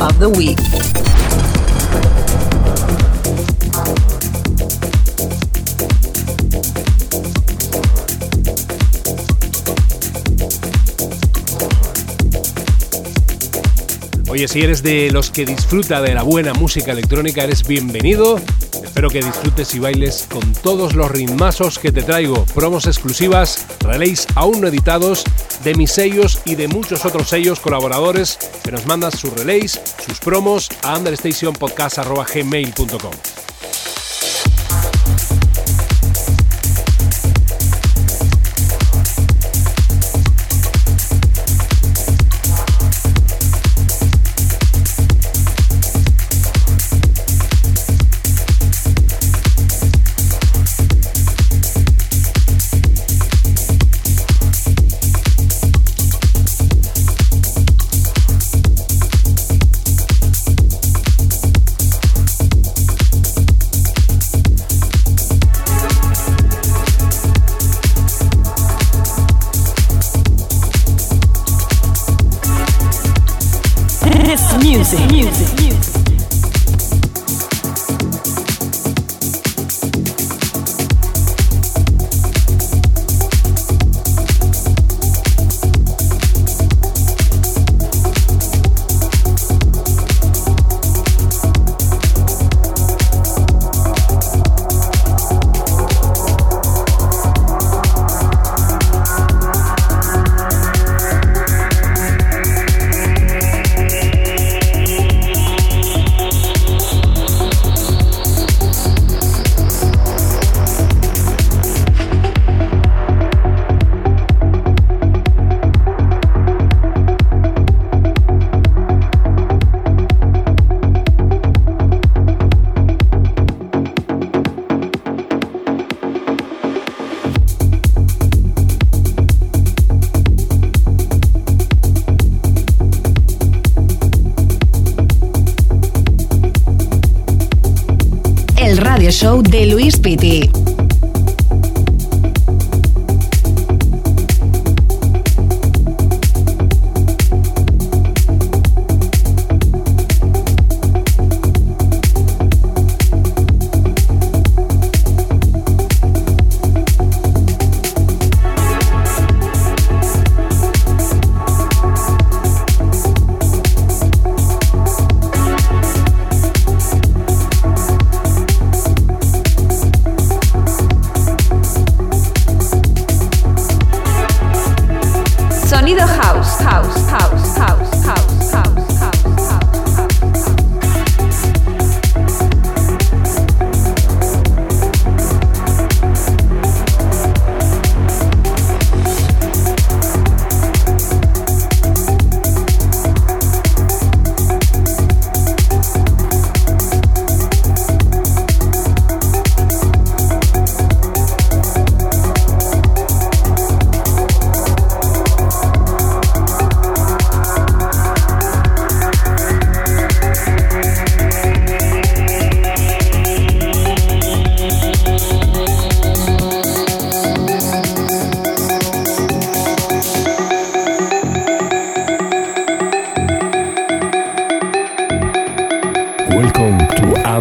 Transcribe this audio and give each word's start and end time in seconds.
of 0.00 0.18
the 0.18 0.28
week. 0.28 0.58
Oye, 14.30 14.46
si 14.46 14.60
eres 14.60 14.82
de 14.82 15.10
los 15.10 15.30
que 15.30 15.44
disfruta 15.44 16.00
de 16.00 16.14
la 16.14 16.22
buena 16.22 16.54
música 16.54 16.92
electrónica, 16.92 17.42
eres 17.42 17.66
bienvenido. 17.66 18.40
Espero 18.98 19.10
que 19.10 19.22
disfrutes 19.22 19.76
y 19.76 19.78
bailes 19.78 20.26
con 20.28 20.52
todos 20.54 20.96
los 20.96 21.08
ritmazos 21.08 21.78
que 21.78 21.92
te 21.92 22.02
traigo, 22.02 22.44
promos 22.46 22.84
exclusivas, 22.84 23.64
relays 23.78 24.26
aún 24.34 24.60
no 24.60 24.66
editados 24.66 25.22
de 25.62 25.76
mis 25.76 25.92
sellos 25.92 26.40
y 26.44 26.56
de 26.56 26.66
muchos 26.66 27.04
otros 27.04 27.28
sellos 27.28 27.60
colaboradores 27.60 28.36
que 28.64 28.72
nos 28.72 28.86
mandan 28.86 29.12
sus 29.12 29.32
relays, 29.34 29.80
sus 30.04 30.18
promos 30.18 30.68
a 30.82 30.98
understationpodcast.gmail.com. 30.98 33.37
de 140.02 140.48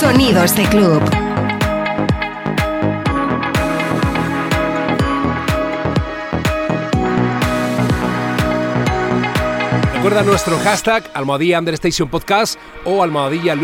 Creado 0.00 0.44
este 0.44 0.62
club. 0.68 1.02
Recuerda 9.94 10.22
nuestro 10.22 10.56
hashtag 10.58 11.02
almohadilla 11.14 11.58
understation 11.58 12.08
podcast 12.08 12.60
o 12.84 13.02
almohadilla 13.02 13.56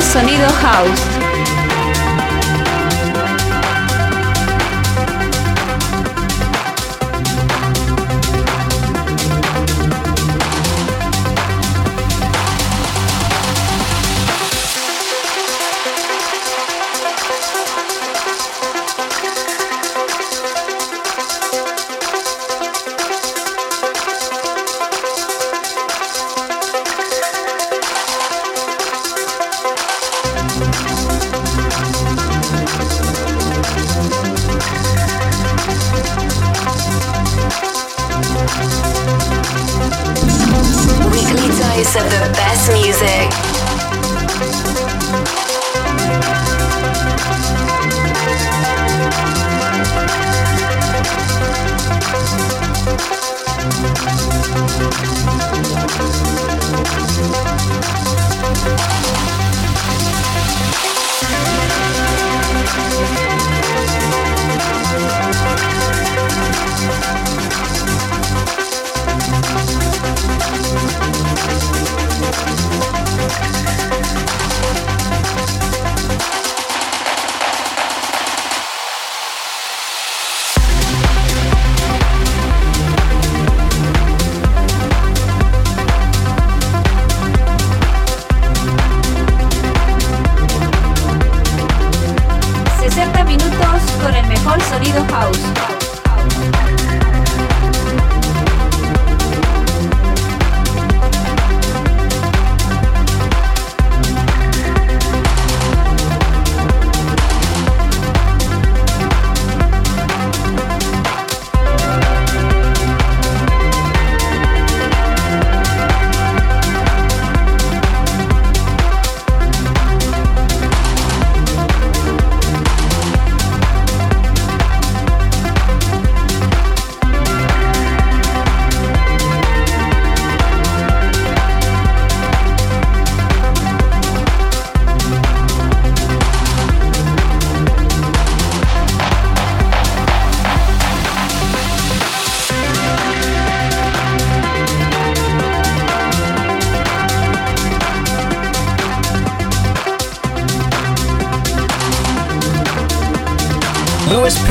sonido 0.00 0.39
music. 42.72 43.49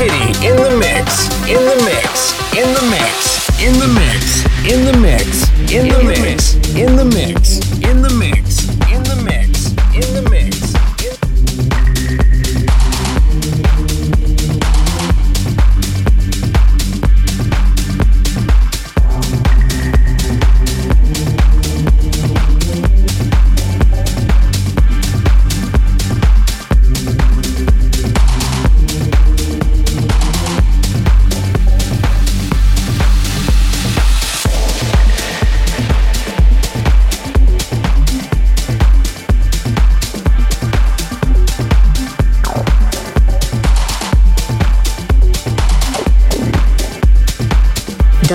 Fitty 0.00 0.48
in 0.48 0.56
the 0.56 0.78
mix, 0.78 1.28
in 1.46 1.60
the 1.60 1.76
mix, 1.84 2.32
in 2.56 2.72
the 2.72 2.80
mix, 2.88 3.60
in 3.60 3.74
the 3.78 3.86
mix, 3.86 4.46
in 4.64 4.86
the 4.86 4.96
mix, 4.96 5.50
in 5.70 5.88
the 5.88 6.02
mix, 6.02 6.54
in 6.74 6.96
the 6.96 7.04
mix, 7.04 7.60
in 7.82 8.00
the 8.00 8.08
mix. 8.08 8.39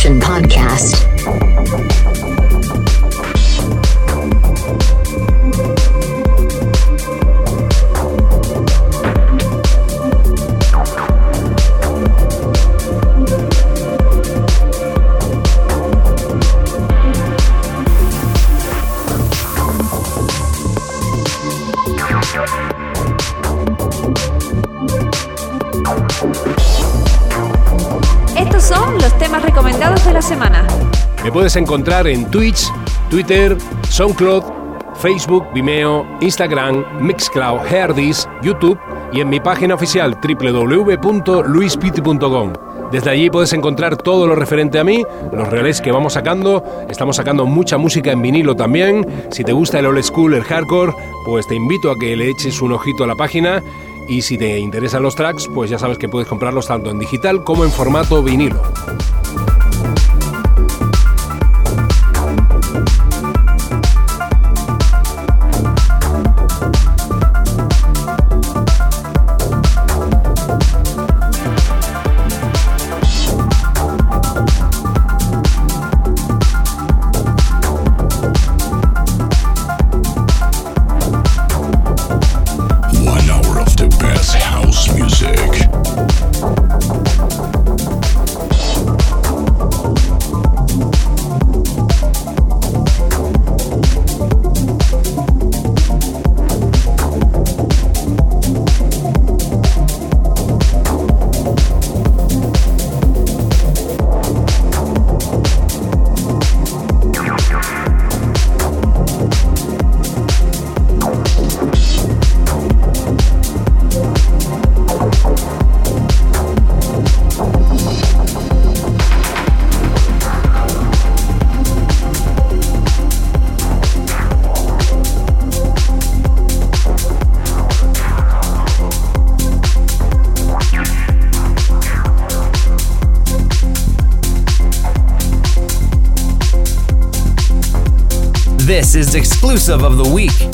Understation 0.05 0.21
Podcast. 0.21 0.54
Puedes 31.55 31.69
encontrar 31.69 32.09
en 32.09 32.29
Twitch, 32.33 32.73
Twitter, 33.09 33.57
SoundCloud, 33.89 34.43
Facebook, 34.97 35.47
Vimeo, 35.55 36.05
Instagram, 36.21 36.85
Mixcloud, 37.01 37.73
Herdis, 37.73 38.29
YouTube 38.43 38.77
y 39.13 39.21
en 39.21 39.29
mi 39.29 39.39
página 39.39 39.77
oficial 39.77 40.19
www.luispiti.com. 40.21 42.53
Desde 42.91 43.11
allí 43.11 43.31
puedes 43.31 43.53
encontrar 43.53 43.97
todo 43.97 44.27
lo 44.27 44.35
referente 44.35 44.81
a 44.81 44.85
mí, 44.85 45.05
los 45.33 45.49
relés 45.49 45.81
que 45.81 45.93
vamos 45.93 46.15
sacando. 46.15 46.65
Estamos 46.89 47.15
sacando 47.15 47.47
mucha 47.47 47.79
música 47.79 48.11
en 48.11 48.21
vinilo 48.21 48.57
también. 48.57 49.07
Si 49.31 49.45
te 49.45 49.53
gusta 49.53 49.79
el 49.79 49.87
old 49.87 50.03
school, 50.03 50.35
el 50.35 50.43
hardcore, 50.43 50.93
pues 51.25 51.47
te 51.47 51.55
invito 51.55 51.93
a 51.93 51.97
que 51.97 52.17
le 52.17 52.31
eches 52.31 52.61
un 52.63 52.73
ojito 52.73 53.05
a 53.05 53.07
la 53.07 53.15
página. 53.15 53.63
Y 54.09 54.23
si 54.23 54.37
te 54.37 54.59
interesan 54.59 55.05
los 55.05 55.15
tracks, 55.15 55.49
pues 55.55 55.71
ya 55.71 55.79
sabes 55.79 55.99
que 55.99 56.09
puedes 56.09 56.27
comprarlos 56.27 56.67
tanto 56.67 56.91
en 56.91 56.99
digital 56.99 57.45
como 57.45 57.65
en 57.65 57.71
formato 57.71 58.25
vinilo. 58.25 58.61
Is 138.95 139.17
exclusive 139.17 139.83
of 139.83 139.97
the 139.97 140.09
week. 140.09 140.54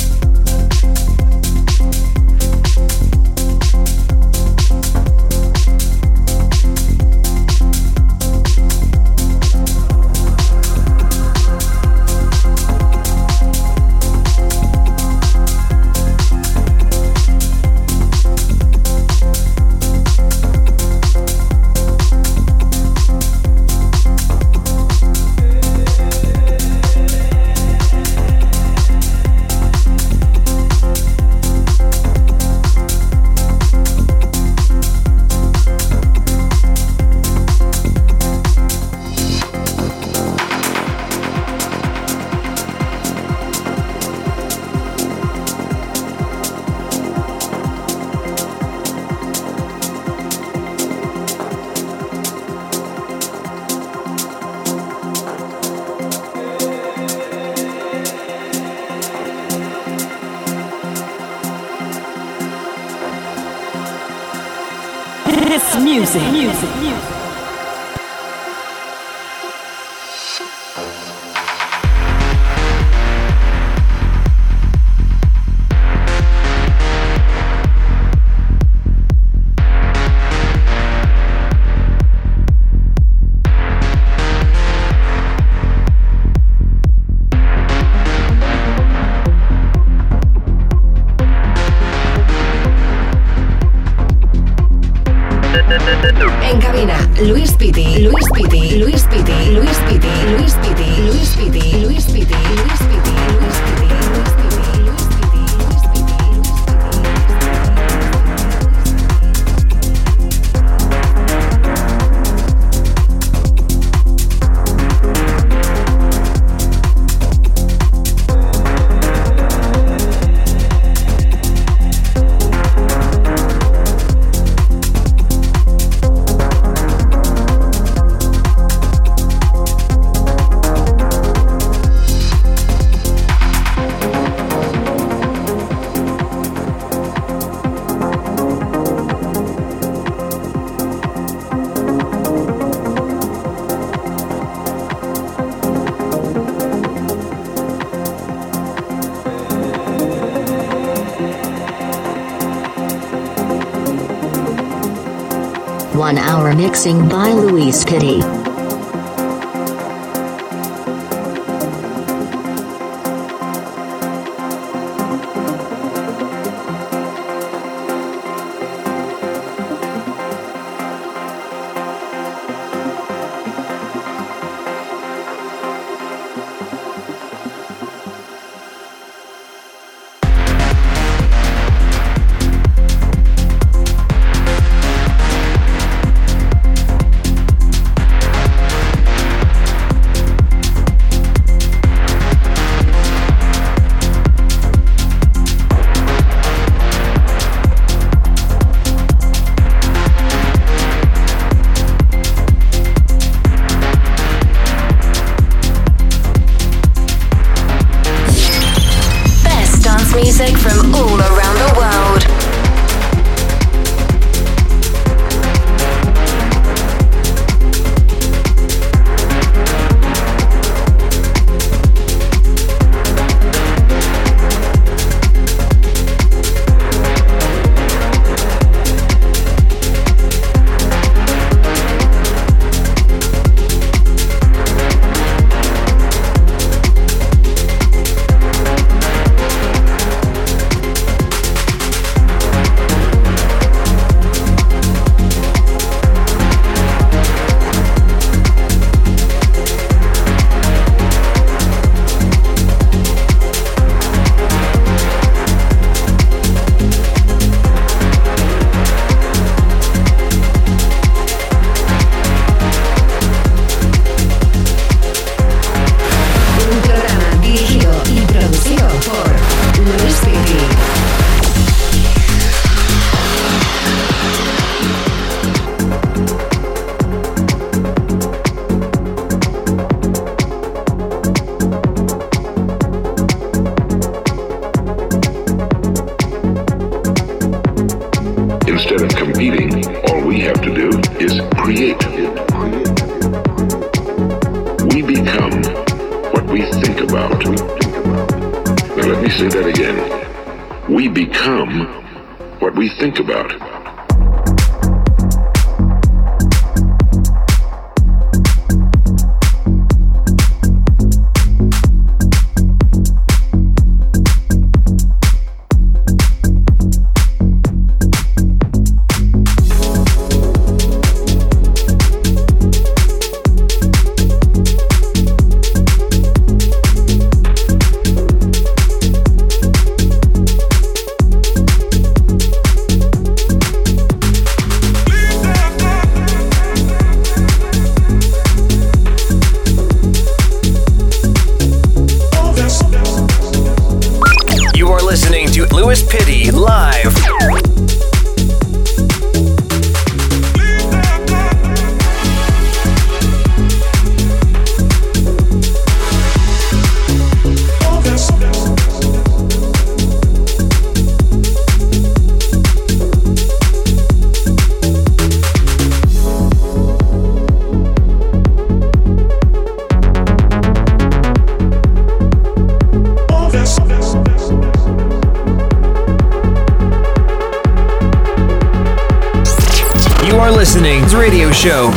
on 156.10 156.18
our 156.18 156.52
mixing 156.56 157.08
by 157.08 157.30
Luis 157.30 157.84
Pitti. 157.84 158.39
Show, 380.60 381.88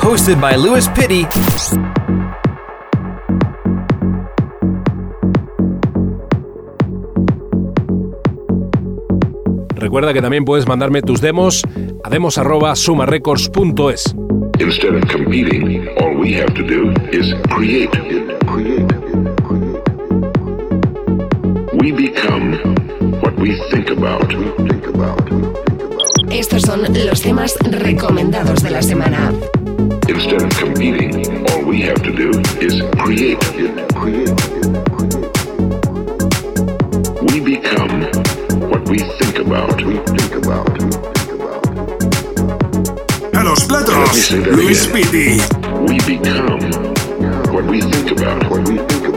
hosted 0.00 0.40
by 0.40 0.54
Lewis 0.54 0.88
Pitty. 0.94 1.26
Recuerda 9.74 10.12
que 10.12 10.22
también 10.22 10.44
puedes 10.44 10.68
mandarme 10.68 11.02
tus 11.02 11.20
demos 11.20 11.64
a 12.04 12.08
demos@sumarecords.es. 12.08 14.14
Instead 14.60 14.94
of 14.94 15.02
competing, 15.10 15.88
all 16.00 16.16
we 16.16 16.34
have 16.34 16.54
to 16.54 16.62
do 16.62 16.92
is 17.10 17.34
create. 17.50 17.90
We 21.80 21.90
become 21.90 22.60
what 23.22 23.36
we 23.38 23.56
think 23.72 23.90
about. 23.90 24.32
Estos 26.34 26.62
son 26.62 26.82
los 26.92 27.22
temas 27.22 27.54
recomendados 27.62 28.60
de 28.60 28.70
la 28.70 28.82
semana. 28.82 29.32
Instead 30.08 30.42
of 30.42 30.58
competing, 30.58 31.46
all 31.48 31.64
we 31.64 31.80
have 31.82 32.02
to 32.02 32.10
do 32.10 32.30
is 32.60 32.82
create. 32.98 33.38
We 37.22 37.38
become 37.38 38.02
what 38.68 38.82
we 38.88 38.98
think 39.20 39.38
about. 39.46 39.80
A 43.32 43.44
los 43.44 43.64
platos, 43.66 44.32
Luis 44.32 44.88
Pitti. 44.88 45.40
We 45.86 45.98
become 46.00 46.58
what 47.52 47.64
we 47.66 47.80
think 47.80 48.10
about. 48.10 48.50
What 48.50 48.68
we 48.68 48.78
think 48.78 49.06
about. 49.06 49.13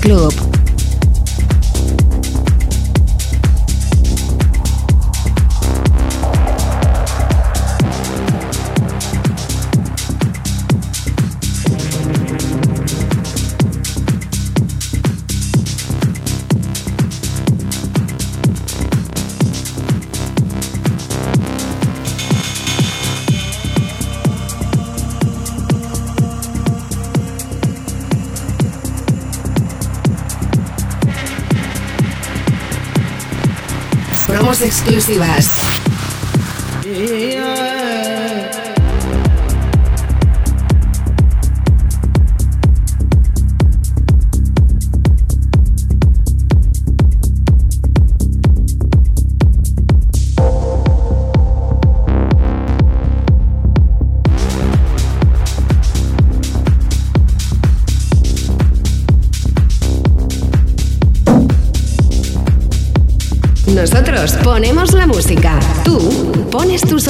Club. 0.00 0.45
Exclusivas. 34.62 35.75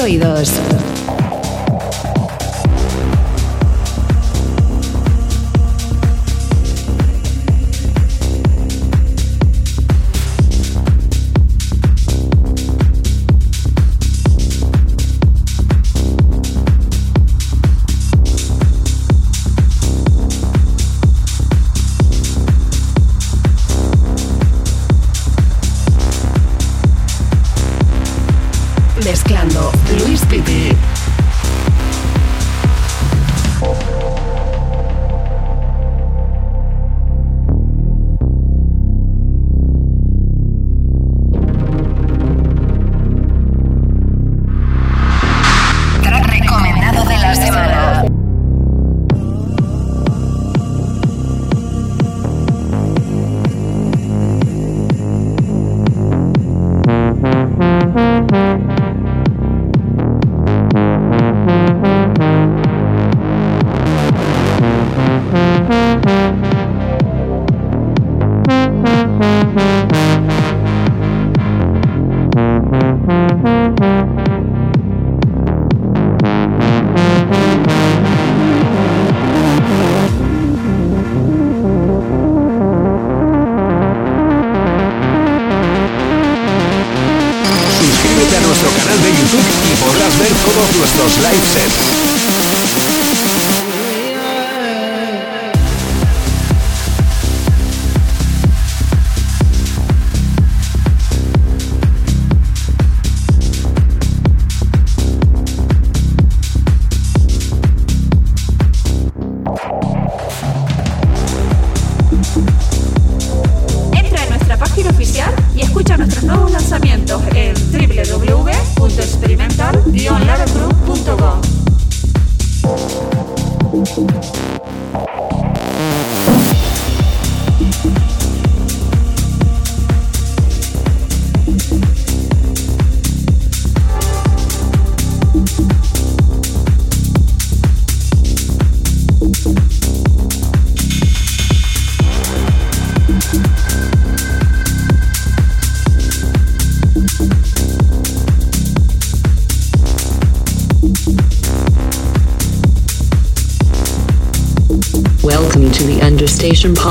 Oídos. 0.07 0.66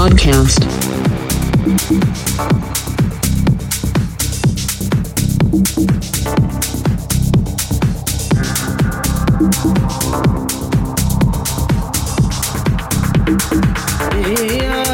podcast. 0.09 0.63
Yeah. 14.27 14.86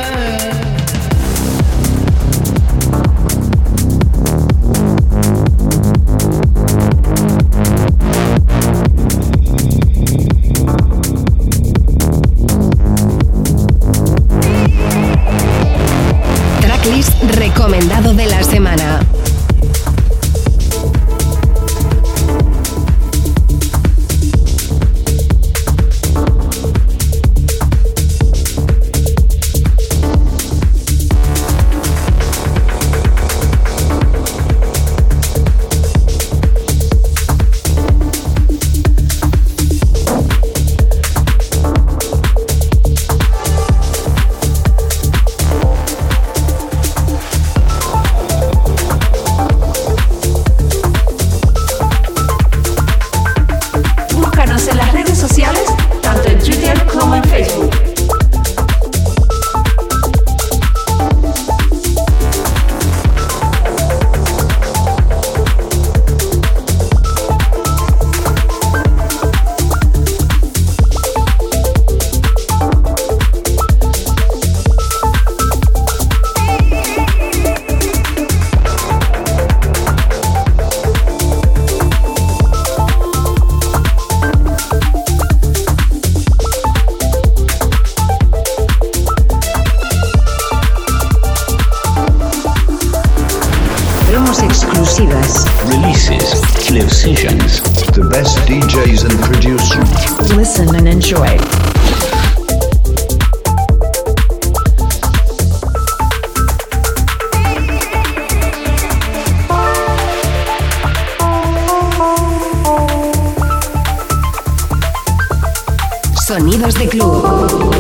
De 116.63 116.87
club. 116.87 117.72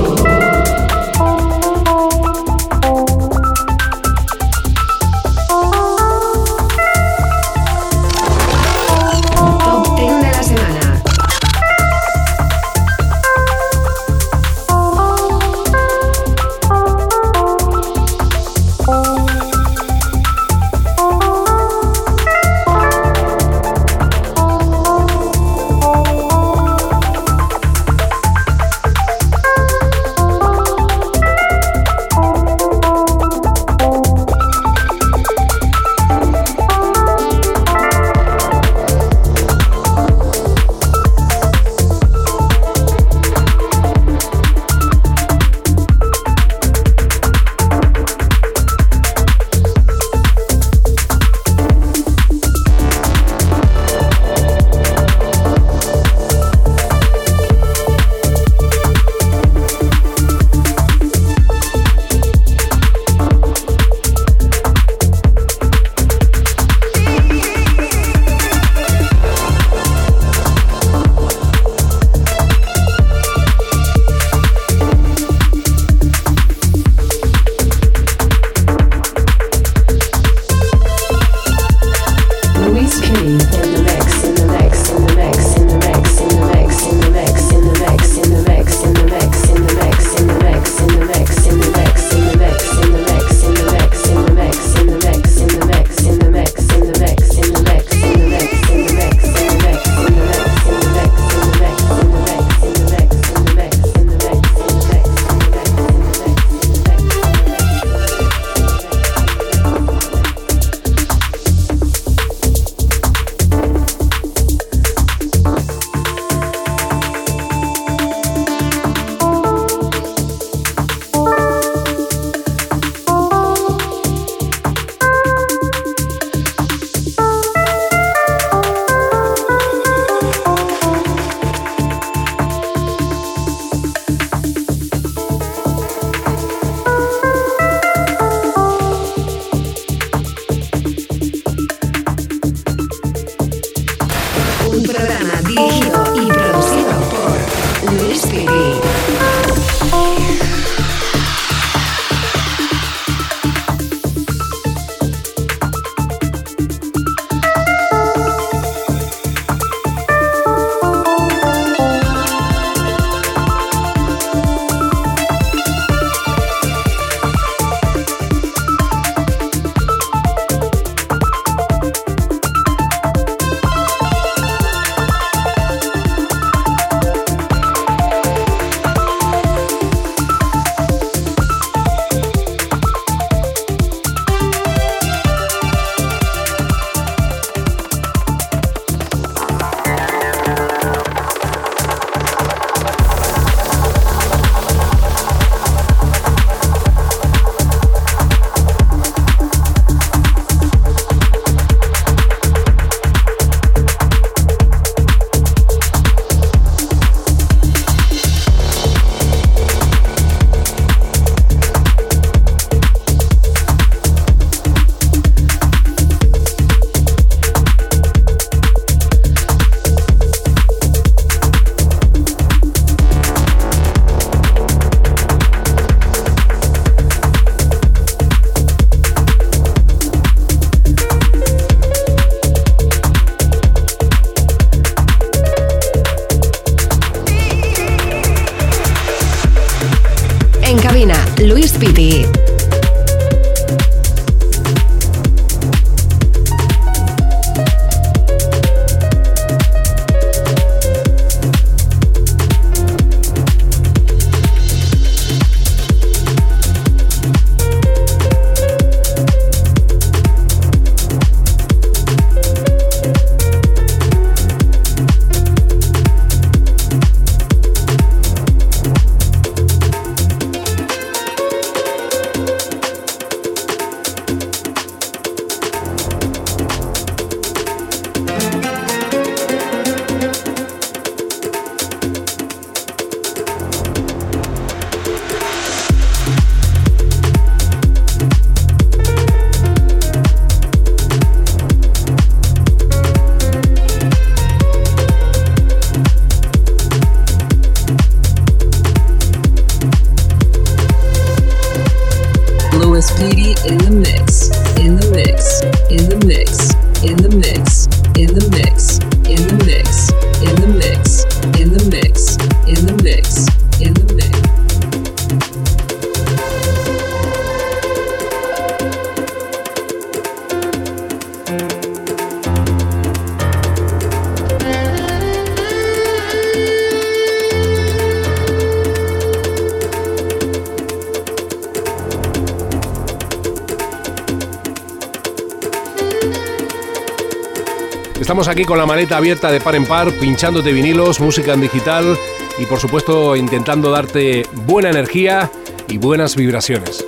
Estamos 338.22 338.46
aquí 338.46 338.64
con 338.64 338.78
la 338.78 338.86
maleta 338.86 339.16
abierta 339.16 339.50
de 339.50 339.60
par 339.60 339.74
en 339.74 339.84
par, 339.84 340.12
pinchándote 340.12 340.72
vinilos, 340.72 341.18
música 341.18 341.54
en 341.54 341.60
digital 341.60 342.16
y 342.56 342.66
por 342.66 342.78
supuesto 342.78 343.34
intentando 343.34 343.90
darte 343.90 344.46
buena 344.64 344.90
energía 344.90 345.50
y 345.88 345.98
buenas 345.98 346.36
vibraciones. 346.36 347.04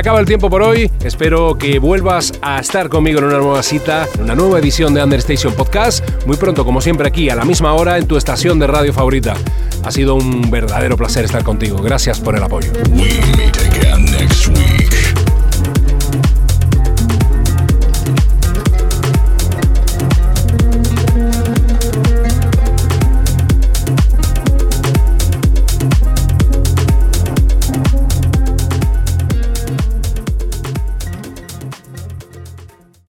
Acaba 0.00 0.18
el 0.18 0.26
tiempo 0.26 0.48
por 0.48 0.62
hoy. 0.62 0.90
Espero 1.04 1.56
que 1.58 1.78
vuelvas 1.78 2.32
a 2.40 2.58
estar 2.58 2.88
conmigo 2.88 3.18
en 3.18 3.26
una 3.26 3.38
nueva 3.38 3.62
cita, 3.62 4.08
en 4.14 4.22
una 4.22 4.34
nueva 4.34 4.58
edición 4.58 4.94
de 4.94 5.04
Understation 5.04 5.52
Podcast. 5.52 6.02
Muy 6.26 6.38
pronto, 6.38 6.64
como 6.64 6.80
siempre, 6.80 7.06
aquí 7.06 7.28
a 7.28 7.36
la 7.36 7.44
misma 7.44 7.74
hora 7.74 7.98
en 7.98 8.06
tu 8.06 8.16
estación 8.16 8.58
de 8.58 8.66
radio 8.66 8.94
favorita. 8.94 9.34
Ha 9.84 9.90
sido 9.90 10.14
un 10.14 10.50
verdadero 10.50 10.96
placer 10.96 11.26
estar 11.26 11.44
contigo. 11.44 11.82
Gracias 11.82 12.18
por 12.18 12.34
el 12.34 12.42
apoyo. 12.42 12.72